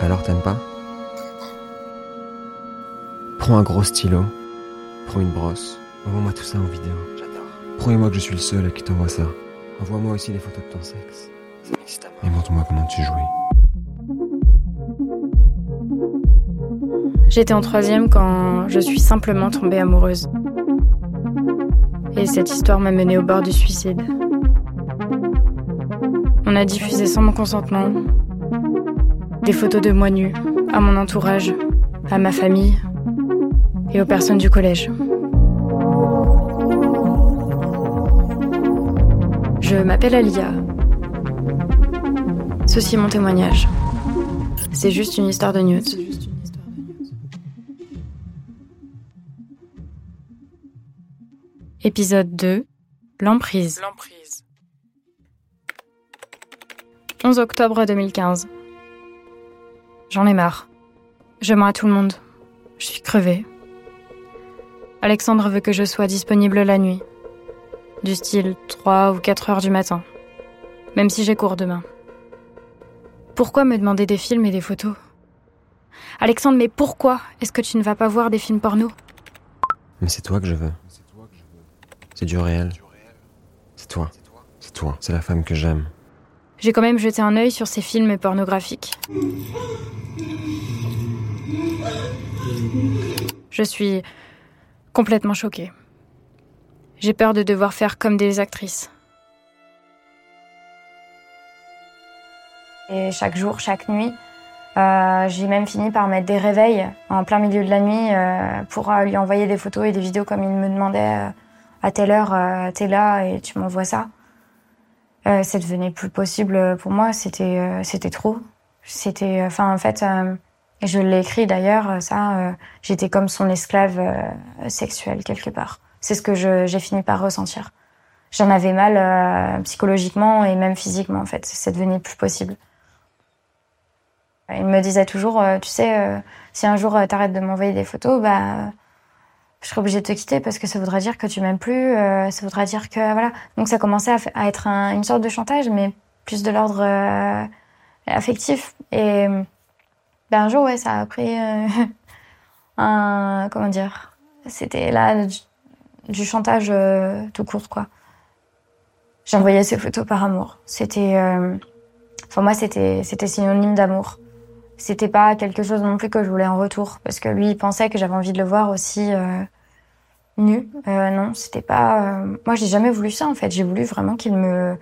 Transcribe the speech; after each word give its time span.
Alors 0.00 0.22
t'aimes 0.22 0.42
pas? 0.42 0.56
Prends 3.38 3.58
un 3.58 3.62
gros 3.62 3.82
stylo, 3.82 4.24
prends 5.06 5.20
une 5.20 5.30
brosse, 5.30 5.78
envoie-moi 6.06 6.32
tout 6.32 6.42
ça 6.42 6.58
en 6.58 6.64
vidéo. 6.64 6.92
J'adore. 7.16 7.42
Promets-moi 7.78 8.08
que 8.08 8.14
je 8.14 8.20
suis 8.20 8.34
le 8.34 8.40
seul 8.40 8.66
à 8.66 8.70
qui 8.70 8.82
t'envoie 8.82 9.08
ça. 9.08 9.24
Envoie-moi 9.80 10.14
aussi 10.14 10.32
les 10.32 10.38
photos 10.38 10.62
de 10.64 10.72
ton 10.72 10.82
sexe. 10.82 11.30
Et 12.24 12.30
montre-moi 12.30 12.64
comment 12.68 12.86
tu 12.86 13.02
jouis. 13.02 13.14
J'étais 17.28 17.54
en 17.54 17.60
troisième 17.60 18.08
quand 18.08 18.68
je 18.68 18.80
suis 18.80 18.98
simplement 18.98 19.50
tombée 19.50 19.78
amoureuse. 19.78 20.28
Et 22.16 22.26
cette 22.26 22.50
histoire 22.50 22.80
m'a 22.80 22.90
menée 22.90 23.18
au 23.18 23.22
bord 23.22 23.42
du 23.42 23.52
suicide. 23.52 24.02
On 26.46 26.56
a 26.56 26.64
diffusé 26.64 27.06
sans 27.06 27.22
mon 27.22 27.32
consentement 27.32 27.90
des 29.48 29.54
photos 29.54 29.80
de 29.80 29.92
moi 29.92 30.10
nue 30.10 30.34
à 30.74 30.78
mon 30.78 30.94
entourage, 30.98 31.54
à 32.10 32.18
ma 32.18 32.32
famille 32.32 32.78
et 33.94 34.02
aux 34.02 34.04
personnes 34.04 34.36
du 34.36 34.50
collège. 34.50 34.90
Je 39.62 39.76
m'appelle 39.76 40.14
Alia. 40.16 40.52
Ceci 42.66 42.96
est 42.96 42.98
mon 42.98 43.08
témoignage. 43.08 43.66
C'est 44.70 44.90
juste 44.90 45.16
une 45.16 45.28
histoire 45.28 45.54
de 45.54 45.60
nude. 45.60 45.88
Épisode 51.84 52.36
2 52.36 52.66
L'emprise. 53.18 53.80
11 57.24 57.38
octobre 57.38 57.86
2015. 57.86 58.46
J'en 60.10 60.26
ai 60.26 60.34
marre. 60.34 60.68
Je 61.40 61.54
mens 61.54 61.66
à 61.66 61.72
tout 61.72 61.86
le 61.86 61.92
monde. 61.92 62.14
Je 62.78 62.86
suis 62.86 63.02
crevée. 63.02 63.44
Alexandre 65.02 65.48
veut 65.48 65.60
que 65.60 65.72
je 65.72 65.84
sois 65.84 66.06
disponible 66.06 66.62
la 66.62 66.78
nuit. 66.78 67.02
Du 68.02 68.14
style 68.14 68.56
3 68.68 69.12
ou 69.12 69.18
4 69.18 69.50
heures 69.50 69.60
du 69.60 69.70
matin. 69.70 70.02
Même 70.96 71.10
si 71.10 71.24
j'ai 71.24 71.36
cours 71.36 71.56
demain. 71.56 71.82
Pourquoi 73.34 73.64
me 73.64 73.76
demander 73.76 74.06
des 74.06 74.16
films 74.16 74.44
et 74.46 74.50
des 74.50 74.60
photos? 74.60 74.94
Alexandre, 76.20 76.56
mais 76.56 76.68
pourquoi? 76.68 77.20
Est-ce 77.40 77.52
que 77.52 77.60
tu 77.60 77.76
ne 77.76 77.82
vas 77.82 77.94
pas 77.94 78.08
voir 78.08 78.30
des 78.30 78.38
films 78.38 78.60
porno? 78.60 78.88
Mais 80.00 80.08
c'est 80.08 80.22
toi 80.22 80.40
que 80.40 80.46
je 80.46 80.54
veux. 80.54 80.72
C'est 82.14 82.24
du 82.24 82.38
réel. 82.38 82.72
C'est 83.76 83.88
toi. 83.88 84.10
C'est 84.58 84.72
toi. 84.72 84.96
C'est 85.00 85.12
la 85.12 85.20
femme 85.20 85.44
que 85.44 85.54
j'aime. 85.54 85.88
J'ai 86.58 86.72
quand 86.72 86.82
même 86.82 86.98
jeté 86.98 87.22
un 87.22 87.36
œil 87.36 87.52
sur 87.52 87.68
ces 87.68 87.80
films 87.80 88.18
pornographiques. 88.18 88.92
Je 93.50 93.62
suis 93.62 94.02
complètement 94.92 95.34
choquée. 95.34 95.72
J'ai 96.98 97.12
peur 97.12 97.32
de 97.32 97.42
devoir 97.42 97.72
faire 97.72 97.98
comme 97.98 98.16
des 98.16 98.40
actrices. 98.40 98.90
Et 102.90 103.12
chaque 103.12 103.36
jour, 103.36 103.60
chaque 103.60 103.88
nuit, 103.88 104.12
euh, 104.76 105.28
j'ai 105.28 105.46
même 105.46 105.66
fini 105.66 105.90
par 105.90 106.06
mettre 106.06 106.26
des 106.26 106.38
réveils 106.38 106.86
en 107.10 107.24
plein 107.24 107.38
milieu 107.38 107.64
de 107.64 107.70
la 107.70 107.80
nuit 107.80 108.14
euh, 108.14 108.62
pour 108.70 108.90
euh, 108.90 109.04
lui 109.04 109.16
envoyer 109.16 109.46
des 109.46 109.58
photos 109.58 109.86
et 109.86 109.92
des 109.92 110.00
vidéos 110.00 110.24
comme 110.24 110.42
il 110.42 110.48
me 110.48 110.68
demandait 110.68 111.32
à 111.82 111.90
telle 111.90 112.10
heure, 112.10 112.34
t'es 112.74 112.88
là 112.88 113.24
et 113.24 113.40
tu 113.40 113.58
m'envoies 113.58 113.84
ça. 113.84 114.08
Ça 115.24 115.58
devenait 115.58 115.90
plus 115.90 116.08
possible 116.08 116.76
pour 116.78 116.90
moi, 116.90 117.12
c'était 117.12 118.10
trop. 118.10 118.38
C'était, 118.82 119.42
enfin 119.44 119.72
en 119.72 119.78
fait, 119.78 120.02
et 120.80 120.86
je 120.86 120.98
l'ai 121.00 121.20
écrit 121.20 121.46
d'ailleurs, 121.46 122.00
ça, 122.02 122.36
euh, 122.38 122.52
j'étais 122.82 123.08
comme 123.08 123.28
son 123.28 123.48
esclave 123.48 123.98
euh, 123.98 124.68
sexuelle 124.68 125.24
quelque 125.24 125.50
part. 125.50 125.80
C'est 126.00 126.14
ce 126.14 126.22
que 126.22 126.34
j'ai 126.34 126.78
fini 126.80 127.02
par 127.02 127.20
ressentir. 127.20 127.72
J'en 128.30 128.50
avais 128.50 128.72
mal 128.72 128.96
euh, 128.96 129.62
psychologiquement 129.62 130.44
et 130.44 130.54
même 130.54 130.76
physiquement 130.76 131.20
en 131.20 131.26
fait. 131.26 131.44
Ça 131.46 131.72
devenait 131.72 131.98
plus 131.98 132.14
possible. 132.16 132.54
Il 134.54 134.64
me 134.64 134.80
disait 134.80 135.04
toujours, 135.04 135.40
euh, 135.42 135.58
tu 135.58 135.68
sais, 135.68 135.98
euh, 135.98 136.18
si 136.52 136.66
un 136.66 136.76
jour 136.76 136.96
euh, 136.96 137.06
t'arrêtes 137.06 137.32
de 137.32 137.40
m'envoyer 137.40 137.72
des 137.72 137.84
photos, 137.84 138.20
bah, 138.22 138.38
euh, 138.38 138.66
je 139.60 139.68
serai 139.68 139.80
obligée 139.80 140.00
de 140.00 140.06
te 140.06 140.12
quitter 140.12 140.40
parce 140.40 140.58
que 140.58 140.66
ça 140.66 140.78
voudrait 140.78 141.00
dire 141.00 141.18
que 141.18 141.26
tu 141.26 141.40
m'aimes 141.40 141.58
plus, 141.58 141.96
euh, 141.96 142.30
ça 142.30 142.42
voudrait 142.46 142.64
dire 142.64 142.88
que 142.88 143.12
voilà. 143.12 143.32
Donc 143.56 143.68
ça 143.68 143.78
commençait 143.78 144.16
à, 144.34 144.48
être 144.48 144.66
un- 144.66 144.92
une 144.94 145.04
sorte 145.04 145.22
de 145.22 145.28
chantage, 145.28 145.68
mais 145.68 145.92
plus 146.24 146.42
de 146.42 146.50
l'ordre 146.50 146.80
euh, 146.82 147.44
affectif. 148.06 148.74
Et 148.92 149.26
ben, 150.30 150.42
un 150.44 150.48
jour, 150.48 150.64
ouais, 150.64 150.76
ça 150.76 151.00
a 151.00 151.06
pris 151.06 151.38
euh, 151.38 151.66
un, 152.76 153.48
comment 153.50 153.68
dire, 153.68 154.16
c'était 154.46 154.90
là 154.90 155.26
du, 156.08 156.24
chantage 156.24 156.68
euh, 156.70 157.24
tout 157.32 157.44
court, 157.44 157.68
quoi. 157.68 157.86
J'envoyais 159.24 159.62
ces 159.62 159.78
photos 159.78 160.06
par 160.06 160.24
amour. 160.24 160.58
C'était, 160.64 161.16
euh, 161.16 161.56
enfin 162.28 162.42
moi, 162.42 162.54
c'était, 162.54 163.02
synonyme 163.04 163.74
d'amour. 163.74 164.18
C'était 164.78 165.08
pas 165.08 165.34
quelque 165.36 165.62
chose 165.62 165.82
non 165.82 165.96
plus 165.96 166.08
que 166.08 166.22
je 166.24 166.30
voulais 166.30 166.46
en 166.46 166.58
retour, 166.58 166.98
parce 167.04 167.20
que 167.20 167.28
lui, 167.28 167.50
il 167.50 167.56
pensait 167.56 167.90
que 167.90 167.98
j'avais 167.98 168.14
envie 168.14 168.32
de 168.32 168.38
le 168.38 168.44
voir 168.48 168.70
aussi 168.70 169.12
euh, 169.12 169.42
nu. 170.38 170.68
Euh, 170.86 171.10
non, 171.10 171.34
c'était 171.34 171.62
pas. 171.62 172.20
euh, 172.22 172.36
Moi, 172.46 172.54
j'ai 172.54 172.66
jamais 172.66 172.90
voulu 172.90 173.10
ça 173.10 173.26
en 173.26 173.34
fait. 173.34 173.50
J'ai 173.50 173.64
voulu 173.64 173.84
vraiment 173.84 174.16
qu'il 174.16 174.34
me, 174.36 174.76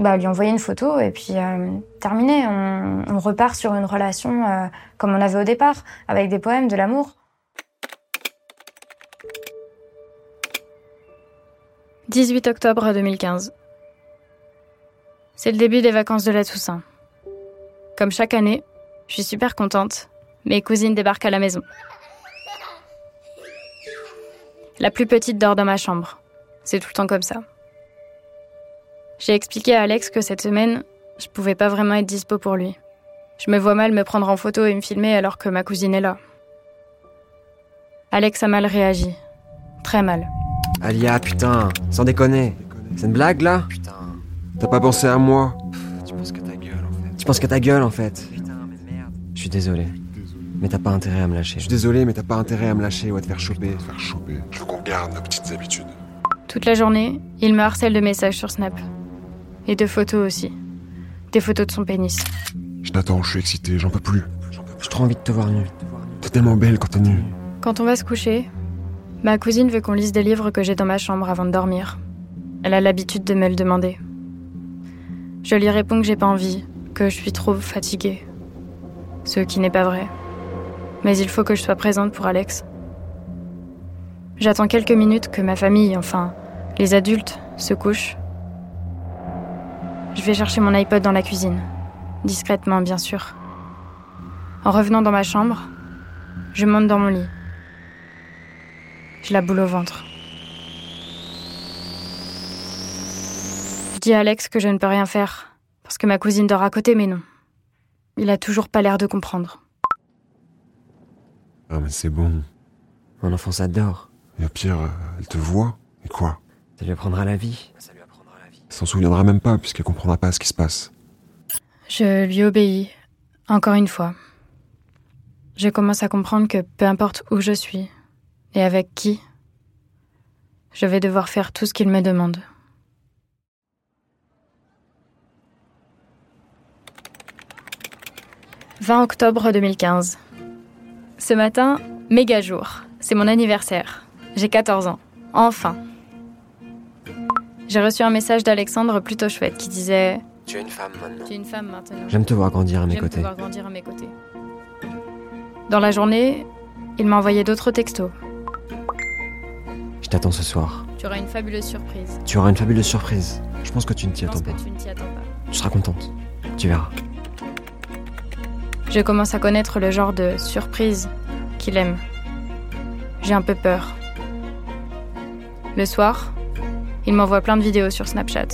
bah, 0.00 0.16
lui 0.16 0.26
envoyer 0.26 0.50
une 0.50 0.58
photo 0.58 0.98
et 0.98 1.10
puis 1.10 1.34
euh, 1.36 1.70
terminé. 2.00 2.46
On, 2.46 3.18
repart 3.18 3.54
sur 3.54 3.74
une 3.74 3.84
relation 3.84 4.46
euh, 4.48 4.66
comme 4.96 5.14
on 5.14 5.20
avait 5.20 5.38
au 5.38 5.44
départ, 5.44 5.84
avec 6.08 6.30
des 6.30 6.38
poèmes, 6.38 6.68
de 6.68 6.76
l'amour. 6.76 7.16
18 12.08 12.46
octobre 12.46 12.92
2015. 12.94 13.52
C'est 15.36 15.52
le 15.52 15.58
début 15.58 15.82
des 15.82 15.90
vacances 15.90 16.24
de 16.24 16.32
la 16.32 16.44
Toussaint. 16.44 16.82
Comme 17.98 18.10
chaque 18.10 18.32
année, 18.32 18.64
je 19.06 19.14
suis 19.14 19.22
super 19.22 19.54
contente. 19.54 20.08
Mes 20.46 20.62
cousines 20.62 20.94
débarquent 20.94 21.26
à 21.26 21.30
la 21.30 21.38
maison. 21.38 21.60
La 24.78 24.90
plus 24.90 25.06
petite 25.06 25.36
dort 25.36 25.56
dans 25.56 25.66
ma 25.66 25.76
chambre. 25.76 26.20
C'est 26.64 26.80
tout 26.80 26.88
le 26.88 26.94
temps 26.94 27.06
comme 27.06 27.22
ça. 27.22 27.42
J'ai 29.20 29.34
expliqué 29.34 29.76
à 29.76 29.82
Alex 29.82 30.08
que 30.08 30.22
cette 30.22 30.40
semaine, 30.40 30.82
je 31.18 31.28
pouvais 31.28 31.54
pas 31.54 31.68
vraiment 31.68 31.94
être 31.94 32.06
dispo 32.06 32.38
pour 32.38 32.56
lui. 32.56 32.78
Je 33.36 33.50
me 33.50 33.58
vois 33.58 33.74
mal 33.74 33.92
me 33.92 34.02
prendre 34.02 34.26
en 34.30 34.36
photo 34.38 34.64
et 34.64 34.74
me 34.74 34.80
filmer 34.80 35.14
alors 35.14 35.36
que 35.36 35.50
ma 35.50 35.62
cousine 35.62 35.94
est 35.94 36.00
là. 36.00 36.16
Alex 38.12 38.42
a 38.42 38.48
mal 38.48 38.64
réagi. 38.64 39.14
Très 39.84 40.02
mal. 40.02 40.26
Alia, 40.80 41.20
putain, 41.20 41.68
sans 41.90 42.04
déconner. 42.04 42.54
C'est 42.96 43.06
une 43.06 43.12
blague 43.12 43.42
là? 43.42 43.64
Putain. 43.68 43.92
T'as 44.58 44.68
pas 44.68 44.80
pensé 44.80 45.06
à 45.06 45.18
moi? 45.18 45.54
Tu 46.06 46.14
penses 46.14 46.32
que 46.32 46.40
ta 46.40 46.56
gueule 46.56 46.84
en 46.88 46.92
fait. 46.92 47.16
Tu 47.18 47.24
penses 47.26 47.40
que 47.40 47.46
ta 47.46 47.60
gueule 47.60 47.82
en 47.82 47.90
fait? 47.90 48.26
Putain, 48.32 48.66
mais 48.70 48.92
merde. 48.92 49.12
Je 49.34 49.40
suis 49.42 49.50
désolé. 49.50 49.86
Mais 50.60 50.68
t'as 50.68 50.78
pas 50.78 50.90
intérêt 50.90 51.20
à 51.20 51.28
me 51.28 51.34
lâcher. 51.34 51.56
Je 51.56 51.60
suis 51.60 51.68
désolé, 51.68 52.06
mais 52.06 52.14
t'as 52.14 52.22
pas 52.22 52.36
intérêt 52.36 52.68
à 52.70 52.74
me 52.74 52.80
lâcher 52.80 53.10
ou 53.10 53.16
à 53.16 53.20
te 53.20 53.26
faire 53.26 53.40
choper. 53.40 53.76
faire 53.86 54.00
choper. 54.00 54.38
Je 54.50 54.60
veux 54.60 54.64
qu'on 54.64 54.80
garde 54.80 55.12
nos 55.12 55.20
petites 55.20 55.52
habitudes. 55.52 55.86
Toute 56.48 56.64
la 56.64 56.72
journée, 56.72 57.20
il 57.40 57.54
me 57.54 57.60
harcèle 57.60 57.92
de 57.92 58.00
messages 58.00 58.38
sur 58.38 58.50
Snap. 58.50 58.72
Et 59.66 59.76
de 59.76 59.86
photos 59.86 60.26
aussi. 60.26 60.52
Des 61.32 61.40
photos 61.40 61.66
de 61.66 61.72
son 61.72 61.84
pénis. 61.84 62.18
Jonathan, 62.82 63.22
je 63.22 63.30
suis 63.30 63.38
excité, 63.38 63.78
j'en 63.78 63.90
peux 63.90 64.00
plus. 64.00 64.22
J'ai 64.80 64.88
trop 64.88 65.04
envie 65.04 65.14
de 65.14 65.20
te 65.20 65.32
voir 65.32 65.48
nu. 65.48 65.64
T'es 66.20 66.30
tellement 66.30 66.56
belle 66.56 66.78
quand 66.78 66.88
t'es 66.88 67.00
nue. 67.00 67.22
Quand 67.60 67.80
on 67.80 67.84
va 67.84 67.96
se 67.96 68.04
coucher, 68.04 68.48
ma 69.22 69.38
cousine 69.38 69.68
veut 69.68 69.80
qu'on 69.80 69.92
lise 69.92 70.12
des 70.12 70.22
livres 70.22 70.50
que 70.50 70.62
j'ai 70.62 70.74
dans 70.74 70.86
ma 70.86 70.98
chambre 70.98 71.28
avant 71.28 71.44
de 71.44 71.50
dormir. 71.50 71.98
Elle 72.62 72.74
a 72.74 72.80
l'habitude 72.80 73.24
de 73.24 73.34
me 73.34 73.48
le 73.48 73.54
demander. 73.54 73.98
Je 75.42 75.56
lui 75.56 75.68
réponds 75.70 76.00
que 76.00 76.06
j'ai 76.06 76.16
pas 76.16 76.26
envie, 76.26 76.64
que 76.94 77.08
je 77.08 77.14
suis 77.14 77.32
trop 77.32 77.54
fatiguée. 77.54 78.26
Ce 79.24 79.40
qui 79.40 79.60
n'est 79.60 79.70
pas 79.70 79.84
vrai. 79.84 80.06
Mais 81.04 81.16
il 81.16 81.28
faut 81.28 81.44
que 81.44 81.54
je 81.54 81.62
sois 81.62 81.76
présente 81.76 82.12
pour 82.12 82.26
Alex. 82.26 82.64
J'attends 84.36 84.68
quelques 84.68 84.90
minutes 84.90 85.28
que 85.28 85.42
ma 85.42 85.56
famille, 85.56 85.96
enfin 85.96 86.34
les 86.78 86.94
adultes, 86.94 87.38
se 87.58 87.74
couchent. 87.74 88.16
Je 90.20 90.26
vais 90.26 90.34
chercher 90.34 90.60
mon 90.60 90.74
iPod 90.74 91.02
dans 91.02 91.12
la 91.12 91.22
cuisine. 91.22 91.58
Discrètement, 92.24 92.82
bien 92.82 92.98
sûr. 92.98 93.34
En 94.66 94.70
revenant 94.70 95.00
dans 95.00 95.10
ma 95.10 95.22
chambre, 95.22 95.62
je 96.52 96.66
monte 96.66 96.86
dans 96.88 96.98
mon 96.98 97.08
lit. 97.08 97.26
J'ai 99.22 99.32
la 99.32 99.40
boule 99.40 99.60
au 99.60 99.66
ventre. 99.66 100.04
Je 103.94 103.98
dis 104.00 104.12
à 104.12 104.18
Alex 104.18 104.50
que 104.50 104.60
je 104.60 104.68
ne 104.68 104.76
peux 104.76 104.88
rien 104.88 105.06
faire, 105.06 105.56
parce 105.82 105.96
que 105.96 106.06
ma 106.06 106.18
cousine 106.18 106.46
dort 106.46 106.62
à 106.62 106.68
côté, 106.68 106.94
mais 106.94 107.06
non. 107.06 107.22
Il 108.18 108.28
a 108.28 108.36
toujours 108.36 108.68
pas 108.68 108.82
l'air 108.82 108.98
de 108.98 109.06
comprendre. 109.06 109.62
Ah, 111.70 111.80
mais 111.80 111.88
c'est 111.88 112.10
bon. 112.10 112.42
Mon 113.22 113.32
enfant 113.32 113.52
s'adore. 113.52 114.10
Et 114.38 114.44
au 114.44 114.50
pire, 114.50 114.76
elle 115.18 115.26
te 115.26 115.38
voit. 115.38 115.78
Et 116.04 116.08
quoi? 116.08 116.40
Ça 116.78 116.84
lui 116.84 116.92
apprendra 116.92 117.24
la 117.24 117.36
vie. 117.36 117.72
Ça 117.78 117.94
lui 117.94 118.02
apprendra 118.02 118.34
la 118.44 118.50
vie. 118.50 118.58
Elle 118.58 118.58
s'en 118.70 118.86
souviendra 118.86 119.24
même 119.24 119.40
pas 119.40 119.58
puisqu'elle 119.58 119.84
comprendra 119.84 120.16
pas 120.16 120.32
ce 120.32 120.38
qui 120.38 120.48
se 120.48 120.54
passe. 120.54 120.92
Je 121.88 122.24
lui 122.24 122.44
obéis, 122.44 122.90
encore 123.48 123.74
une 123.74 123.88
fois. 123.88 124.14
je 125.56 125.68
commence 125.68 126.02
à 126.02 126.08
comprendre 126.08 126.48
que 126.48 126.62
peu 126.62 126.86
importe 126.86 127.22
où 127.30 127.40
je 127.40 127.52
suis 127.52 127.90
et 128.54 128.62
avec 128.62 128.94
qui, 128.94 129.20
je 130.72 130.86
vais 130.86 131.00
devoir 131.00 131.28
faire 131.28 131.52
tout 131.52 131.66
ce 131.66 131.74
qu'il 131.74 131.88
me 131.88 132.00
demande. 132.00 132.38
«20 138.80 139.02
octobre 139.02 139.52
2015. 139.52 140.16
Ce 141.18 141.34
matin, 141.34 141.78
méga 142.08 142.40
jour. 142.40 142.80
C'est 142.98 143.14
mon 143.14 143.28
anniversaire. 143.28 144.06
J'ai 144.36 144.48
14 144.48 144.86
ans. 144.86 144.98
Enfin. 145.34 145.76
J'ai 147.70 147.80
reçu 147.80 148.02
un 148.02 148.10
message 148.10 148.42
d'Alexandre 148.42 148.98
plutôt 148.98 149.28
chouette 149.28 149.56
qui 149.56 149.68
disait 149.68 150.18
Tu 150.44 150.56
es 150.56 150.60
une 150.60 150.68
femme 150.68 150.90
maintenant. 151.00 151.24
Tu 151.24 151.32
es 151.32 151.36
une 151.36 151.44
femme 151.44 151.66
maintenant. 151.70 152.08
J'aime 152.08 152.24
te 152.24 152.34
voir 152.34 152.50
grandir 152.50 152.82
à 152.82 152.86
mes 152.86 152.94
J'aime 152.94 153.02
côtés. 153.02 153.14
pouvoir 153.18 153.36
grandir 153.36 153.64
à 153.64 153.70
mes 153.70 153.80
côtés. 153.80 154.08
Dans 155.70 155.78
la 155.78 155.92
journée, 155.92 156.44
il 156.98 157.06
m'a 157.06 157.16
envoyé 157.16 157.44
d'autres 157.44 157.70
textos. 157.70 158.10
Je 160.02 160.08
t'attends 160.08 160.32
ce 160.32 160.42
soir. 160.42 160.84
Tu 160.98 161.06
auras 161.06 161.18
une 161.18 161.28
fabuleuse 161.28 161.64
surprise. 161.64 162.18
Tu 162.26 162.38
auras 162.38 162.50
une 162.50 162.56
fabuleuse 162.56 162.86
surprise. 162.86 163.40
Je 163.62 163.70
pense 163.70 163.84
que 163.84 163.92
tu 163.92 164.08
ne 164.08 164.12
t'y 164.12 164.22
Je 164.22 164.26
pense 164.26 164.40
attends 164.40 164.50
que 164.50 164.56
pas. 164.56 164.64
tu 164.64 164.70
ne 164.72 164.76
t'y 164.76 164.88
attends 164.88 165.04
pas. 165.04 165.22
Tu 165.52 165.54
seras 165.56 165.70
contente. 165.70 166.12
Tu 166.56 166.66
verras. 166.66 166.88
Je 168.90 168.98
commence 168.98 169.32
à 169.32 169.38
connaître 169.38 169.78
le 169.78 169.92
genre 169.92 170.12
de 170.12 170.36
surprise 170.38 171.08
qu'il 171.58 171.76
aime. 171.76 171.96
J'ai 173.22 173.34
un 173.34 173.42
peu 173.42 173.54
peur. 173.54 173.94
Le 175.76 175.86
soir, 175.86 176.32
il 177.06 177.14
m'envoie 177.14 177.40
plein 177.40 177.56
de 177.56 177.62
vidéos 177.62 177.90
sur 177.90 178.08
Snapchat. 178.08 178.48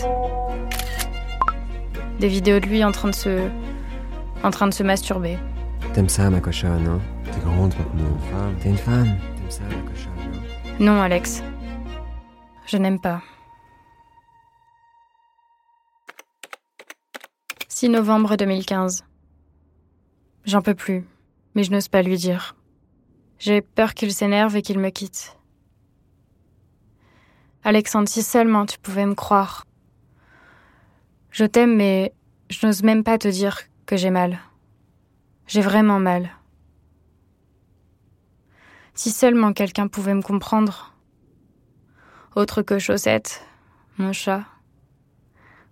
Des 2.21 2.29
vidéos 2.29 2.61
de 2.61 2.67
lui 2.67 2.85
en 2.85 2.93
train 2.93 3.09
de 3.09 3.15
se 3.15 3.49
en 4.43 4.51
train 4.51 4.67
de 4.67 4.75
se 4.75 4.83
masturber. 4.83 5.39
T'aimes 5.95 6.09
ça, 6.09 6.31
ma 6.31 6.41
cochonne, 6.41 6.87
hein? 6.87 7.01
T'es 7.25 7.41
grande 7.41 7.75
maintenant. 7.79 8.19
Femme, 8.31 8.55
t'es 8.61 8.69
une 8.69 8.77
femme. 8.77 9.17
T'aimes 9.37 9.51
ça, 9.51 9.63
ma 9.65 9.91
cochonne, 9.91 10.13
hein? 10.35 10.71
Non, 10.79 11.01
Alex. 11.01 11.43
Je 12.67 12.77
n'aime 12.77 13.01
pas. 13.01 13.23
6 17.69 17.91
novembre 17.91 18.37
2015. 18.37 19.05
J'en 20.45 20.63
peux 20.63 20.75
plus, 20.75 21.05
mais 21.55 21.63
je 21.63 21.73
n'ose 21.73 21.89
pas 21.89 22.03
lui 22.03 22.17
dire. 22.17 22.57
J'ai 23.39 23.61
peur 23.61 23.95
qu'il 23.95 24.13
s'énerve 24.13 24.57
et 24.57 24.63
qu'il 24.63 24.79
me 24.79 24.91
quitte. 24.91 25.36
Alexandre, 27.67 28.09
si 28.09 28.23
seulement 28.23 28.65
tu 28.65 28.79
pouvais 28.79 29.07
me 29.07 29.17
croire. 29.17 29.67
Je 31.33 31.45
t'aime, 31.45 31.75
mais 31.75 32.13
je 32.49 32.65
n'ose 32.65 32.85
même 32.85 33.03
pas 33.03 33.19
te 33.19 33.27
dire 33.27 33.63
que 33.87 33.97
j'ai 33.97 34.11
mal. 34.11 34.39
J'ai 35.49 35.63
vraiment 35.63 35.99
mal. 35.99 36.31
Si 38.95 39.11
seulement 39.11 39.53
quelqu'un 39.53 39.89
pouvait 39.89 40.15
me 40.15 40.23
comprendre. 40.23 40.95
Autre 42.37 42.63
que 42.63 42.79
Chaussette, 42.79 43.45
mon 43.99 44.13
chat, 44.13 44.45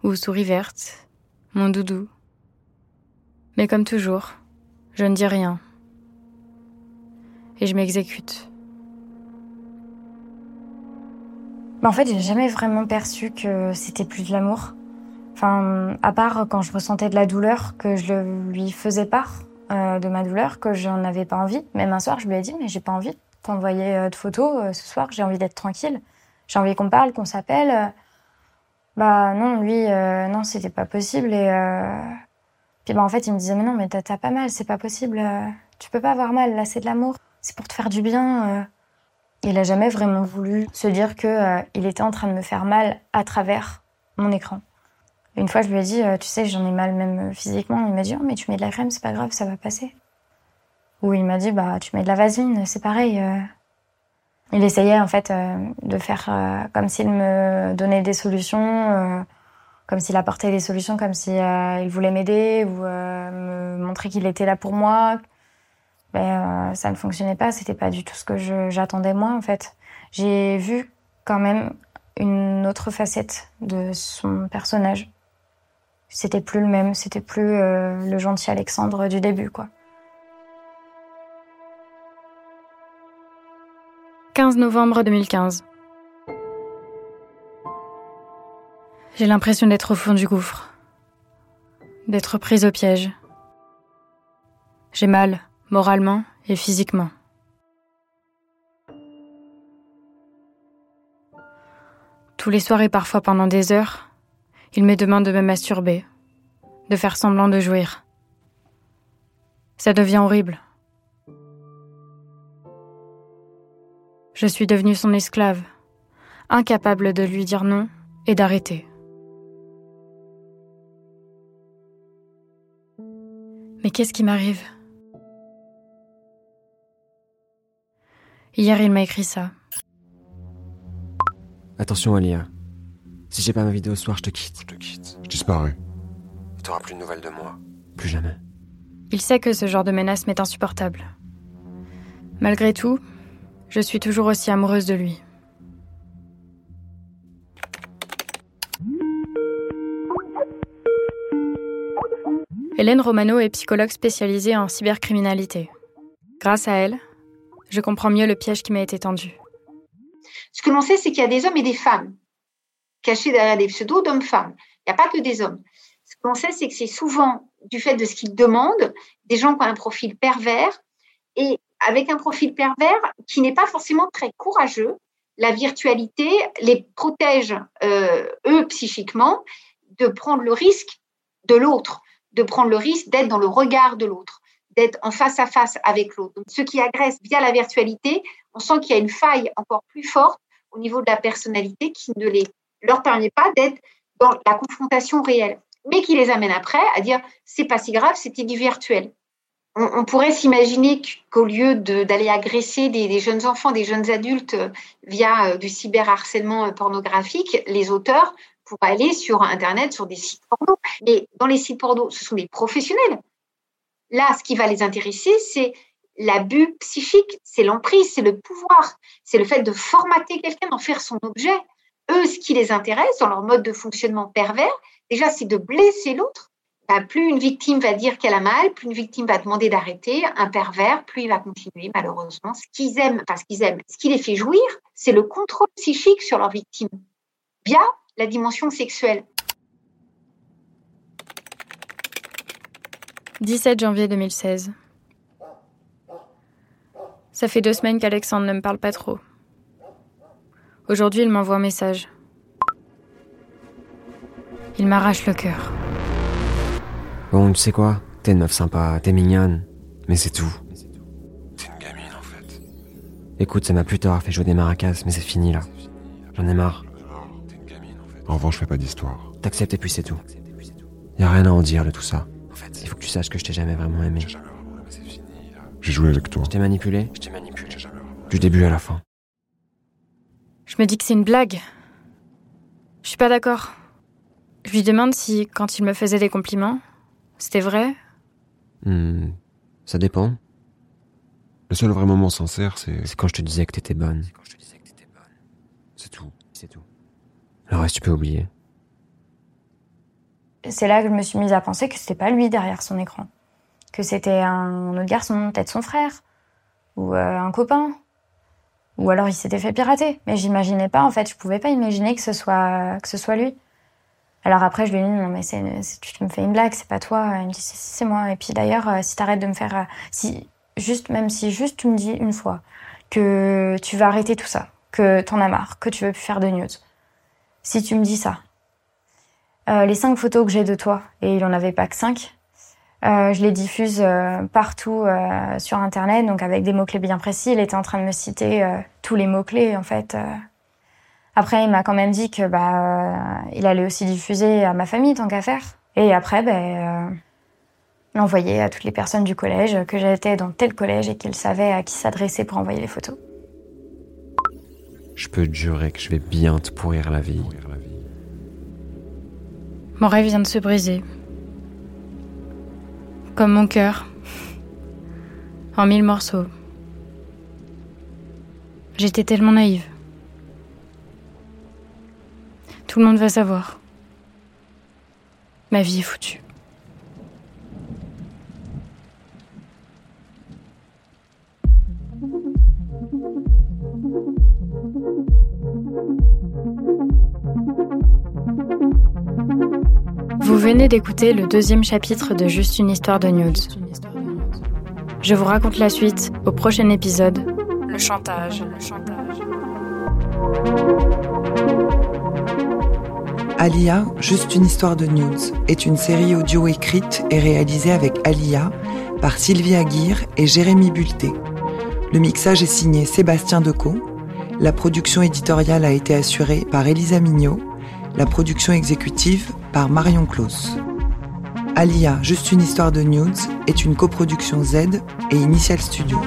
ou 0.03 0.17
Souris 0.17 0.43
verte, 0.43 1.07
mon 1.55 1.69
doudou. 1.69 2.09
Mais 3.57 3.69
comme 3.69 3.85
toujours, 3.85 4.33
je 4.95 5.05
ne 5.05 5.15
dis 5.15 5.29
rien. 5.29 5.61
Et 7.61 7.69
je 7.69 7.77
m'exécute. 7.77 8.49
Bah, 11.85 11.91
en 11.91 11.93
fait, 11.93 12.07
j'ai 12.07 12.19
jamais 12.19 12.49
vraiment 12.49 12.87
perçu 12.87 13.31
que 13.31 13.75
c'était 13.75 14.07
plus 14.07 14.27
de 14.27 14.33
l'amour. 14.33 14.73
Enfin, 15.35 15.99
à 16.03 16.13
part 16.13 16.47
quand 16.49 16.63
je 16.63 16.73
ressentais 16.73 17.11
de 17.11 17.15
la 17.15 17.27
douleur, 17.27 17.77
que 17.77 17.95
je 17.95 18.15
lui 18.49 18.71
faisais 18.71 19.05
part 19.05 19.43
euh, 19.71 19.99
de 19.99 20.09
ma 20.09 20.23
douleur, 20.23 20.61
que 20.61 20.73
j'en 20.73 21.05
avais 21.05 21.27
pas 21.27 21.37
envie. 21.37 21.63
Même 21.75 21.93
un 21.93 22.01
soir, 22.01 22.21
je 22.21 22.27
lui 22.27 22.37
ai 22.37 22.41
dit, 22.41 22.55
mais 22.59 22.69
j'ai 22.69 22.81
pas 22.81 22.93
envie 22.93 23.11
de 23.11 23.19
t'envoyer 23.43 23.97
euh, 23.97 24.09
de 24.09 24.15
photos 24.15 24.63
euh, 24.63 24.73
ce 24.73 24.83
soir, 24.83 25.09
j'ai 25.11 25.23
envie 25.23 25.37
d'être 25.37 25.55
tranquille. 25.55 26.01
J'ai 26.49 26.59
envie 26.59 26.75
qu'on 26.75 26.89
parle, 26.89 27.13
qu'on 27.13 27.27
s'appelle. 27.27 27.93
Bah 28.97 29.35
non, 29.35 29.61
lui, 29.61 29.87
non, 29.87 30.43
c'était 30.43 30.71
pas 30.71 30.87
possible. 30.87 31.35
Et 31.35 31.53
puis 32.87 32.95
bah 32.95 33.03
en 33.03 33.11
fait, 33.11 33.27
il 33.27 33.35
me 33.35 33.39
disait, 33.39 33.57
mais 33.57 33.65
non, 33.65 33.75
mais 33.75 33.89
t'as 33.89 34.17
pas 34.17 34.31
mal, 34.31 34.49
c'est 34.49 34.65
pas 34.65 34.79
possible. 34.79 35.21
Tu 35.79 35.91
peux 35.91 36.01
pas 36.01 36.13
avoir 36.13 36.33
mal, 36.33 36.55
là, 36.55 36.65
c'est 36.65 36.81
de 36.81 36.87
l'amour. 36.87 37.17
C'est 37.43 37.55
pour 37.55 37.69
te 37.69 37.75
faire 37.75 37.91
du 37.91 38.01
bien. 38.01 38.67
Il 39.47 39.59
a 39.59 39.63
jamais 39.63 39.91
vraiment 39.91 40.23
voulu 40.23 40.67
se 40.73 40.89
dire 40.89 41.17
que 41.17 41.27
euh, 41.27 41.63
il 41.75 41.85
était 41.85 42.03
en 42.03 42.11
train 42.11 42.29
de 42.29 42.33
me 42.33 42.41
faire 42.41 42.65
mal 42.65 42.97
à 43.13 43.25
travers 43.25 43.83
mon 44.17 44.33
écran. 44.33 44.61
Une 45.37 45.49
fois, 45.49 45.61
je 45.61 45.69
lui 45.69 45.79
ai 45.79 45.83
dit, 45.83 46.03
euh, 46.03 46.17
tu 46.17 46.27
sais, 46.27 46.47
j'en 46.47 46.67
ai 46.67 46.71
mal 46.71 46.95
même 46.95 47.31
euh, 47.31 47.33
physiquement. 47.33 47.87
Il 47.87 47.93
m'a 47.93 48.03
dit, 48.03 48.17
oh, 48.19 48.25
mais 48.25 48.37
tu 48.37 48.51
mets 48.51 48.57
de 48.57 48.63
la 48.63 48.71
crème, 48.71 48.91
c'est 48.91 49.03
pas 49.03 49.13
grave, 49.13 49.33
ça 49.33 49.45
va 49.45 49.59
passer. 49.59 49.95
Ou 51.03 51.13
il 51.13 51.25
m'a 51.25 51.37
dit, 51.37 51.53
bah, 51.53 51.79
tu 51.79 51.95
mets 51.95 52.03
de 52.03 52.09
la 52.09 52.15
vaseline, 52.15 52.65
c'est 52.65 52.83
pareil. 52.83 53.23
Il 54.53 54.65
essayait 54.65 54.99
en 54.99 55.07
fait 55.07 55.31
de 55.83 55.99
faire 55.99 56.71
comme 56.73 56.89
s'il 56.89 57.11
me 57.11 57.75
donnait 57.75 58.01
des 58.01 58.15
solutions, 58.15 59.27
comme 59.87 60.01
s'il 60.01 60.17
apportait 60.17 60.51
des 60.51 60.61
solutions, 60.61 60.97
comme 60.97 61.13
si 61.13 61.31
euh, 61.39 61.81
il 61.83 61.91
voulait 61.91 62.11
m'aider 62.11 62.65
ou 62.65 62.83
me 62.85 63.77
montrer 63.77 64.09
qu'il 64.09 64.25
était 64.25 64.47
là 64.47 64.57
pour 64.57 64.73
moi. 64.73 65.19
Ben, 66.15 66.71
euh, 66.71 66.75
ça 66.75 66.91
ne 66.93 66.95
fonctionnait 66.95 67.35
pas, 67.35 67.51
c'était 67.51 67.75
pas 67.75 67.91
du 67.91 68.05
tout 68.05 68.15
ce 68.15 68.25
que 68.25 68.39
j'attendais 68.71 69.15
moi 69.15 69.33
en 69.33 69.41
fait. 69.43 69.75
J'ai 70.13 70.59
vu 70.59 70.93
quand 71.25 71.41
même 71.41 71.75
une 72.17 72.67
autre 72.69 72.93
facette 72.93 73.49
de 73.61 73.93
son 73.93 74.47
personnage. 74.49 75.11
C'était 76.09 76.41
plus 76.41 76.61
le 76.61 76.69
même, 76.69 76.95
c'était 76.95 77.21
plus 77.21 77.57
euh, 77.57 78.09
le 78.09 78.19
gentil 78.19 78.53
Alexandre 78.53 79.09
du 79.09 79.21
début 79.21 79.51
quoi. 79.51 79.67
15 84.35 84.57
novembre 84.57 85.03
2015. 85.03 85.65
J'ai 89.17 89.27
l'impression 89.27 89.67
d'être 89.67 89.93
au 89.93 89.95
fond 89.97 90.15
du 90.15 90.29
gouffre, 90.29 90.71
d'être 92.07 92.39
prise 92.39 92.65
au 92.65 92.71
piège. 92.71 93.11
J'ai 94.93 95.09
mal, 95.09 95.41
moralement 95.75 96.23
et 96.47 96.55
physiquement. 96.55 97.11
Tous 102.37 102.49
les 102.49 102.61
soirs 102.61 102.81
et 102.81 102.89
parfois 102.89 103.21
pendant 103.21 103.49
des 103.49 103.73
heures, 103.73 104.09
il 104.77 104.85
me 104.85 104.95
demande 104.95 105.25
de 105.25 105.33
me 105.33 105.43
masturber, 105.43 106.05
de 106.91 106.97
faire 106.97 107.17
semblant 107.17 107.49
de 107.49 107.59
jouir. 107.59 108.05
Ça 109.77 109.93
devient 109.93 110.19
horrible. 110.19 110.61
Je 114.35 114.47
suis 114.47 114.69
devenue 114.69 114.95
son 114.95 115.13
esclave, 115.13 115.61
incapable 116.51 117.13
de 117.13 117.25
lui 117.25 117.45
dire 117.45 117.65
non 117.65 117.89
et 118.29 118.37
d'arrêter. 118.37 118.87
Mais 123.83 123.91
qu'est-ce 123.91 124.13
qui 124.13 124.23
m'arrive? 124.23 124.63
Hier, 128.57 128.81
il 128.81 128.91
m'a 128.91 129.03
écrit 129.03 129.25
ça. 129.25 129.51
Attention, 131.79 132.15
Alia. 132.15 132.47
Si 133.29 133.43
j'ai 133.43 133.53
pas 133.53 133.65
ma 133.65 133.73
vidéo 133.73 133.97
ce 133.97 134.05
soir, 134.05 134.17
je 134.17 134.23
te 134.23 134.31
quitte. 134.31 134.61
Je 134.61 134.67
te 134.67 134.75
quitte. 134.77 135.19
Je 135.25 135.29
disparais. 135.29 135.77
T'auras 136.63 136.79
plus 136.79 136.95
de 136.95 137.01
nouvelles 137.01 137.21
de 137.21 137.31
moi. 137.31 137.59
Plus 137.97 138.09
jamais. 138.09 138.37
Il 139.11 139.21
sait 139.21 139.41
que 139.41 139.53
ce 139.53 139.67
genre 139.67 139.85
de 139.85 139.91
menace 139.91 140.27
m'est 140.27 140.39
insupportable. 140.39 141.05
Malgré 142.41 142.73
tout, 142.73 142.99
je 143.69 143.81
suis 143.81 144.01
toujours 144.01 144.27
aussi 144.27 144.51
amoureuse 144.51 144.87
de 144.87 144.95
lui. 144.95 145.21
Hélène 152.79 153.01
Romano 153.01 153.39
est 153.39 153.51
psychologue 153.51 153.91
spécialisée 153.91 154.57
en 154.57 154.69
cybercriminalité. 154.69 155.71
Grâce 156.41 156.69
à 156.69 156.73
elle, 156.73 156.99
je 157.71 157.81
comprends 157.81 158.11
mieux 158.11 158.27
le 158.27 158.35
piège 158.35 158.63
qui 158.63 158.73
m'a 158.73 158.81
été 158.81 158.99
tendu. 158.99 159.37
Ce 160.53 160.63
que 160.63 160.71
l'on 160.71 160.81
sait, 160.81 160.97
c'est 160.97 161.11
qu'il 161.11 161.23
y 161.23 161.27
a 161.27 161.29
des 161.29 161.47
hommes 161.47 161.57
et 161.57 161.63
des 161.63 161.75
femmes 161.75 162.17
cachés 163.03 163.33
derrière 163.33 163.57
des 163.57 163.67
pseudos 163.67 164.03
d'hommes-femmes. 164.03 164.55
Il 164.59 164.91
n'y 164.91 164.95
a 164.95 164.97
pas 164.97 165.09
que 165.09 165.21
des 165.21 165.43
hommes. 165.43 165.63
Ce 166.05 166.17
que 166.17 166.29
l'on 166.29 166.35
sait, 166.35 166.53
c'est 166.53 166.69
que 166.69 166.75
c'est 166.75 166.87
souvent 166.87 167.51
du 167.71 167.81
fait 167.81 167.97
de 167.97 168.05
ce 168.05 168.15
qu'ils 168.15 168.35
demandent, 168.35 168.93
des 169.27 169.37
gens 169.37 169.55
qui 169.55 169.63
ont 169.63 169.69
un 169.69 169.75
profil 169.75 170.17
pervers 170.17 170.81
et 171.37 171.59
avec 171.87 172.11
un 172.11 172.17
profil 172.17 172.55
pervers 172.55 173.01
qui 173.27 173.41
n'est 173.41 173.55
pas 173.55 173.67
forcément 173.67 174.09
très 174.13 174.33
courageux. 174.37 174.97
La 175.37 175.51
virtualité 175.51 176.31
les 176.61 176.87
protège, 176.95 177.55
euh, 177.83 178.27
eux, 178.47 178.67
psychiquement, 178.69 179.45
de 179.99 180.09
prendre 180.09 180.43
le 180.43 180.53
risque 180.53 181.01
de 181.49 181.57
l'autre, 181.57 182.01
de 182.33 182.43
prendre 182.43 182.69
le 182.69 182.77
risque 182.77 183.09
d'être 183.09 183.29
dans 183.29 183.39
le 183.39 183.47
regard 183.47 183.97
de 183.97 184.07
l'autre, 184.07 184.41
d'être 184.77 184.99
en 185.03 185.11
face 185.11 185.39
à 185.39 185.47
face 185.47 185.79
avec 185.85 186.17
l'autre. 186.17 186.35
Donc, 186.35 186.47
ceux 186.49 186.65
qui 186.65 186.81
agressent 186.81 187.19
via 187.23 187.41
la 187.41 187.53
virtualité, 187.53 188.23
on 188.55 188.59
sent 188.59 188.81
qu'il 188.81 188.97
y 188.97 188.99
a 188.99 189.03
une 189.03 189.09
faille 189.09 189.51
encore 189.57 189.83
plus 189.89 190.03
forte 190.03 190.41
au 190.73 190.79
niveau 190.79 191.01
de 191.01 191.11
la 191.11 191.17
personnalité 191.17 191.93
qui 191.93 192.13
ne 192.17 192.29
les, 192.29 192.45
leur 192.83 193.03
permet 193.03 193.31
pas 193.31 193.51
d'être 193.57 193.81
dans 194.21 194.31
la 194.47 194.55
confrontation 194.55 195.23
réelle, 195.23 195.59
mais 195.91 196.03
qui 196.03 196.17
les 196.17 196.31
amène 196.31 196.51
après 196.51 196.83
à 196.97 197.01
dire 197.01 197.21
c'est 197.45 197.65
pas 197.65 197.79
si 197.79 197.93
grave, 197.93 198.15
c'était 198.17 198.45
du 198.45 198.57
virtuel. 198.57 199.13
on, 199.77 200.05
pourrait 200.05 200.33
s'imaginer 200.33 201.03
qu'au 201.31 201.45
lieu 201.45 201.75
d'aller 201.75 202.29
agresser 202.29 202.89
des, 202.89 203.19
jeunes 203.19 203.47
enfants, 203.47 203.73
des 203.73 203.85
jeunes 203.85 204.11
adultes 204.11 204.55
euh, 204.55 204.69
via 205.05 205.47
euh, 205.47 205.57
du 205.57 205.69
cyberharcèlement 205.69 206.73
pornographique, 206.73 207.63
les 207.67 207.91
auteurs 207.91 208.35
pourraient 208.65 208.93
aller 208.93 209.13
sur 209.13 209.43
Internet, 209.43 209.93
sur 209.93 210.07
des 210.07 210.17
sites 210.17 210.43
porno. 210.49 210.79
Et 211.07 211.29
dans 211.39 211.47
les 211.47 211.59
sites 211.59 211.81
porno, 211.81 212.09
ce 212.11 212.25
sont 212.25 212.37
des 212.37 212.49
professionnels. 212.49 213.19
Là, 214.15 214.29
ce 214.39 214.45
qui 214.45 214.55
va 214.55 214.69
les 214.69 214.85
intéresser, 214.85 215.37
c'est 215.41 215.73
l'abus 216.17 216.77
psychique, 216.79 217.41
c'est 217.43 217.65
l'emprise, 217.65 218.15
c'est 218.15 218.23
le 218.23 218.39
pouvoir, 218.39 218.97
c'est 219.25 219.39
le 219.39 219.45
fait 219.45 219.65
de 219.65 219.73
formater 219.73 220.41
quelqu'un, 220.41 220.69
d'en 220.69 220.79
faire 220.79 221.01
son 221.01 221.19
objet. 221.23 221.59
Eux, 222.13 222.25
ce 222.25 222.39
qui 222.39 222.55
les 222.55 222.71
intéresse 222.71 223.19
dans 223.19 223.29
leur 223.29 223.43
mode 223.43 223.65
de 223.65 223.73
fonctionnement 223.73 224.27
pervers, 224.27 224.71
déjà, 225.11 225.31
c'est 225.31 225.47
de 225.47 225.57
blesser 225.57 226.15
l'autre. 226.15 226.53
Bah, 226.89 227.01
plus 227.01 227.29
une 227.29 227.41
victime 227.41 227.81
va 227.81 227.95
dire 227.95 228.17
qu'elle 228.19 228.35
a 228.35 228.41
mal, 228.41 228.73
plus 228.73 228.87
une 228.87 228.93
victime 228.93 229.27
va 229.27 229.39
demander 229.39 229.69
d'arrêter, 229.69 230.25
un 230.37 230.47
pervers, 230.47 231.05
plus 231.07 231.23
il 231.23 231.29
va 231.29 231.39
continuer, 231.39 231.91
malheureusement. 231.93 232.55
Ce 232.55 232.69
qu'ils 232.73 232.97
aiment, 233.01 233.25
parce 233.27 233.43
qu'ils 233.43 233.65
aiment, 233.65 233.81
ce 233.91 233.99
qui 233.99 234.11
les 234.11 234.19
fait 234.19 234.37
jouir, 234.37 234.63
c'est 234.95 235.11
le 235.11 235.25
contrôle 235.25 235.67
psychique 235.75 236.23
sur 236.23 236.39
leur 236.39 236.51
victime, 236.51 236.89
via 237.67 237.81
la 238.17 238.29
dimension 238.29 238.71
sexuelle. 238.71 239.25
17 243.45 243.79
janvier 243.79 244.09
2016. 244.09 244.73
Ça 247.33 247.49
fait 247.49 247.61
deux 247.61 247.73
semaines 247.73 247.99
qu'Alexandre 247.99 248.47
ne 248.47 248.53
me 248.55 248.61
parle 248.61 248.79
pas 248.79 248.93
trop. 248.93 249.19
Aujourd'hui, 250.89 251.23
il 251.23 251.29
m'envoie 251.29 251.57
un 251.57 251.61
message. 251.61 252.09
Il 254.79 254.87
m'arrache 254.87 255.27
le 255.27 255.35
cœur. 255.35 255.73
Bon, 257.33 257.53
tu 257.53 257.61
sais 257.61 257.73
quoi? 257.73 258.01
T'es 258.23 258.33
une 258.33 258.39
meuf 258.39 258.53
sympa, 258.53 258.99
t'es 259.03 259.13
mignonne, 259.13 259.67
mais 260.09 260.17
c'est 260.17 260.31
tout. 260.31 260.53
T'es 261.57 261.67
une 261.67 261.79
gamine 261.79 262.13
en 262.19 262.23
fait. 262.23 262.63
Écoute, 263.39 263.65
ça 263.67 263.75
m'a 263.75 263.85
plus 263.85 263.99
tard 263.99 264.23
fait 264.23 264.33
jouer 264.33 264.45
des 264.45 264.55
maracas, 264.55 265.03
mais 265.05 265.13
c'est 265.13 265.21
fini 265.21 265.53
là. 265.53 265.61
J'en 266.35 266.49
ai 266.49 266.55
marre. 266.55 266.85
T'es 267.49 267.57
une 267.57 267.67
gamine 267.67 267.97
en 268.01 268.09
fait. 268.09 268.23
En 268.27 268.35
revanche, 268.35 268.55
je 268.55 268.61
fais 268.61 268.67
pas 268.67 268.79
d'histoire. 268.79 269.33
T'acceptes 269.43 269.75
et 269.75 269.79
puis 269.79 269.91
c'est 269.91 270.03
tout. 270.03 270.19
Y 271.19 271.23
a 271.23 271.31
rien 271.31 271.47
à 271.47 271.51
en 271.51 271.63
dire 271.63 271.85
de 271.85 271.91
tout 271.91 272.03
ça. 272.03 272.27
En 272.55 272.57
fait, 272.57 272.83
il 272.83 272.89
faut 272.89 272.95
que 272.95 273.01
tu 273.01 273.09
saches 273.09 273.29
que 273.31 273.37
je 273.37 273.43
t'ai 273.43 273.53
jamais 273.53 273.75
vraiment 273.75 274.05
aimé. 274.05 274.25
J'ai 275.81 275.93
joué 275.93 276.11
avec 276.11 276.31
toi. 276.31 276.45
Je 276.45 276.51
t'ai 276.51 276.61
manipulé 276.61 277.11
Je 277.13 277.19
t'ai 277.19 277.31
manipulé. 277.31 277.69
Du 278.31 278.39
début 278.39 278.63
à 278.63 278.71
la 278.71 278.79
fin. 278.79 279.03
Je 280.65 280.77
me 280.79 280.87
dis 280.87 280.97
que 280.97 281.03
c'est 281.03 281.15
une 281.15 281.25
blague. 281.25 281.61
Je 283.03 283.09
suis 283.09 283.17
pas 283.17 283.29
d'accord. 283.29 283.73
Je 284.65 284.71
lui 284.71 284.85
demande 284.85 285.17
si, 285.17 285.49
quand 285.49 285.81
il 285.81 285.85
me 285.85 285.95
faisait 285.95 286.21
des 286.21 286.29
compliments, 286.29 286.79
c'était 287.39 287.59
vrai 287.59 287.93
hmm, 288.87 289.31
Ça 289.85 289.99
dépend. 289.99 290.37
Le 291.71 291.75
seul 291.75 291.91
vrai 291.91 292.07
moment 292.07 292.31
sincère, 292.31 292.79
c'est. 292.79 293.05
C'est 293.05 293.17
quand 293.17 293.27
je 293.27 293.35
te 293.35 293.43
disais 293.43 293.67
que 293.67 293.73
t'étais 293.73 293.95
bonne. 293.95 294.23
C'est 295.97 296.09
tout. 296.09 296.31
C'est 296.53 296.69
tout. 296.69 296.85
Le 297.73 297.79
reste, 297.79 297.97
tu 297.97 298.01
peux 298.01 298.13
oublier. 298.13 298.47
C'est 300.69 300.89
là 300.89 301.03
que 301.03 301.09
je 301.09 301.15
me 301.15 301.23
suis 301.23 301.39
mise 301.39 301.53
à 301.53 301.61
penser 301.61 301.89
que 301.89 301.97
c'était 301.99 302.15
pas 302.15 302.31
lui 302.31 302.49
derrière 302.49 302.83
son 302.83 302.99
écran 302.99 303.27
que 303.95 304.03
c'était 304.03 304.41
un 304.41 304.91
autre 304.95 305.05
garçon, 305.05 305.53
peut-être 305.53 305.71
son 305.71 305.81
frère, 305.81 306.11
ou 306.97 307.15
euh, 307.15 307.39
un 307.39 307.53
copain, 307.53 307.93
ou 308.99 309.09
alors 309.11 309.29
il 309.29 309.33
s'était 309.33 309.61
fait 309.61 309.73
pirater. 309.73 310.21
Mais 310.27 310.37
j'imaginais 310.37 310.89
pas, 310.89 311.03
en 311.03 311.11
fait, 311.13 311.31
je 311.31 311.37
pouvais 311.37 311.61
pas 311.61 311.69
imaginer 311.71 312.15
que 312.15 312.21
ce 312.21 312.33
soit 312.33 312.99
que 313.03 313.09
ce 313.09 313.17
soit 313.17 313.37
lui. 313.37 313.57
Alors 314.43 314.63
après, 314.65 314.87
je 314.87 314.93
lui 314.93 314.99
ai 314.99 315.03
dit 315.05 315.09
non 315.09 315.29
mais 315.29 315.43
c'est, 315.43 315.63
tu 316.01 316.25
me 316.25 316.29
fais 316.29 316.43
une 316.43 316.53
blague, 316.53 316.75
c'est 316.75 316.89
pas 316.89 316.99
toi. 316.99 317.39
Il 317.41 317.47
me 317.49 317.53
dit 317.53 317.61
c'est 317.61 318.05
moi. 318.05 318.33
Et 318.33 318.37
puis 318.37 318.53
d'ailleurs, 318.53 318.89
euh, 318.89 318.99
si 319.03 319.17
t'arrêtes 319.17 319.41
de 319.41 319.47
me 319.47 319.55
faire, 319.55 319.77
euh, 319.77 319.85
si 320.11 320.49
juste 320.77 321.09
même 321.09 321.31
si 321.31 321.53
juste 321.53 321.79
tu 321.79 321.89
me 321.89 321.97
dis 321.97 322.11
une 322.13 322.33
fois 322.33 322.61
que 323.11 323.77
tu 323.81 323.97
vas 323.97 324.09
arrêter 324.09 324.35
tout 324.37 324.47
ça, 324.47 324.69
que 324.91 325.21
t'en 325.21 325.41
as 325.41 325.49
marre, 325.49 325.79
que 325.79 325.89
tu 325.89 326.05
veux 326.05 326.13
plus 326.13 326.21
faire 326.21 326.41
de 326.41 326.49
news, 326.49 326.67
si 327.63 327.83
tu 327.83 327.95
me 327.95 328.05
dis 328.05 328.17
ça, 328.17 328.41
les 329.67 329.95
cinq 329.95 330.17
photos 330.17 330.45
que 330.45 330.53
j'ai 330.53 330.65
de 330.65 330.75
toi 330.75 331.03
et 331.23 331.37
il 331.37 331.45
en 331.45 331.53
avait 331.53 331.73
pas 331.73 331.87
que 331.87 331.97
cinq, 331.97 332.35
euh, 333.05 333.35
je 333.35 333.43
les 333.43 333.53
diffuse 333.53 334.01
euh, 334.01 334.43
partout 334.51 335.03
euh, 335.03 335.59
sur 335.59 335.77
Internet, 335.79 336.25
donc 336.25 336.43
avec 336.43 336.63
des 336.63 336.73
mots-clés 336.73 336.99
bien 336.99 337.19
précis. 337.19 337.53
Il 337.53 337.61
était 337.61 337.77
en 337.77 337.83
train 337.83 337.99
de 337.99 338.05
me 338.05 338.13
citer 338.13 338.67
tous 339.03 339.15
les 339.15 339.27
mots-clés, 339.27 339.77
en 339.77 339.83
fait. 339.83 340.17
Après, 341.37 341.65
il 341.65 341.71
m'a 341.71 341.83
quand 341.83 341.95
même 341.95 342.13
dit 342.13 342.31
que 342.31 342.47
bah, 342.47 343.43
il 343.53 343.67
allait 343.67 343.85
aussi 343.85 344.07
diffuser 344.07 344.65
à 344.65 344.73
ma 344.73 344.87
famille, 344.87 345.15
tant 345.15 345.29
qu'à 345.29 345.43
faire. 345.43 345.63
Et 345.97 346.15
après, 346.15 346.43
ben, 346.43 347.17
l'envoyer 348.15 348.63
à 348.63 348.71
toutes 348.71 348.85
les 348.85 348.93
personnes 348.93 349.25
du 349.25 349.35
collège, 349.35 349.85
que 349.87 349.99
j'étais 349.99 350.37
dans 350.37 350.51
tel 350.51 350.73
collège 350.75 351.09
et 351.09 351.17
qu'il 351.17 351.35
savait 351.35 351.73
à 351.73 351.83
qui 351.83 351.95
s'adresser 351.95 352.45
pour 352.45 352.59
envoyer 352.59 352.81
les 352.81 352.87
photos. 352.87 353.17
Je 355.15 355.29
peux 355.29 355.47
te 355.47 355.55
jurer 355.55 355.93
que 355.93 356.01
je 356.01 356.09
vais 356.09 356.19
bien 356.19 356.59
te 356.59 356.71
pourrir 356.71 357.11
la 357.11 357.21
vie. 357.21 357.43
Mon 360.01 360.09
rêve 360.09 360.27
vient 360.27 360.41
de 360.41 360.47
se 360.47 360.59
briser 360.59 361.03
comme 363.35 363.53
mon 363.53 363.67
cœur, 363.67 364.07
en 365.77 365.87
mille 365.87 366.05
morceaux. 366.05 366.47
J'étais 368.97 369.25
tellement 369.25 369.53
naïve. 369.53 369.85
Tout 372.87 373.01
le 373.01 373.07
monde 373.07 373.17
va 373.17 373.29
savoir. 373.29 373.81
Ma 375.73 375.83
vie 375.83 375.99
est 375.99 376.03
foutue. 376.03 376.41
Venez 390.65 390.89
d'écouter 390.89 391.35
le 391.35 391.47
deuxième 391.47 391.85
chapitre 391.85 392.33
de 392.33 392.49
Juste 392.49 392.79
une 392.79 392.89
histoire 392.89 393.21
de 393.21 393.29
nudes. 393.29 393.59
Je 395.21 395.35
vous 395.35 395.45
raconte 395.45 395.77
la 395.77 395.91
suite 395.91 396.33
au 396.47 396.53
prochain 396.53 396.89
épisode. 396.89 397.45
Le 397.87 397.99
chantage. 397.99 398.63
Le 398.63 398.81
chantage. 398.81 399.37
Alia, 403.59 404.07
Juste 404.21 404.55
une 404.55 404.65
histoire 404.65 404.97
de 404.97 405.05
nudes, 405.05 405.53
est 405.69 405.85
une 405.85 405.99
série 405.99 406.35
audio 406.35 406.67
écrite 406.67 407.27
et 407.31 407.39
réalisée 407.39 407.93
avec 407.93 408.27
Alia 408.27 408.73
par 409.21 409.37
Sylvie 409.37 409.77
Aguirre 409.77 410.25
et 410.39 410.47
Jérémy 410.47 410.91
Bulté. 410.91 411.31
Le 412.11 412.19
mixage 412.21 412.63
est 412.63 412.67
signé 412.67 413.05
Sébastien 413.05 413.61
Decaux. 413.61 414.01
La 414.61 414.73
production 414.73 415.21
éditoriale 415.21 415.85
a 415.85 415.91
été 415.91 416.15
assurée 416.15 416.65
par 416.71 416.87
Elisa 416.87 417.21
Mignot. 417.21 417.61
La 418.17 418.27
production 418.27 418.73
exécutive 418.73 419.53
par 419.73 419.89
Marion 419.89 420.25
Claus. 420.25 420.77
Alia, 421.75 422.21
Juste 422.23 422.53
une 422.53 422.61
histoire 422.61 422.93
de 422.93 423.01
nudes 423.01 423.37
est 423.67 423.85
une 423.85 423.97
coproduction 423.97 424.63
Z 424.63 425.03
et 425.33 425.37
Initial 425.37 425.81
Studio. 425.81 426.21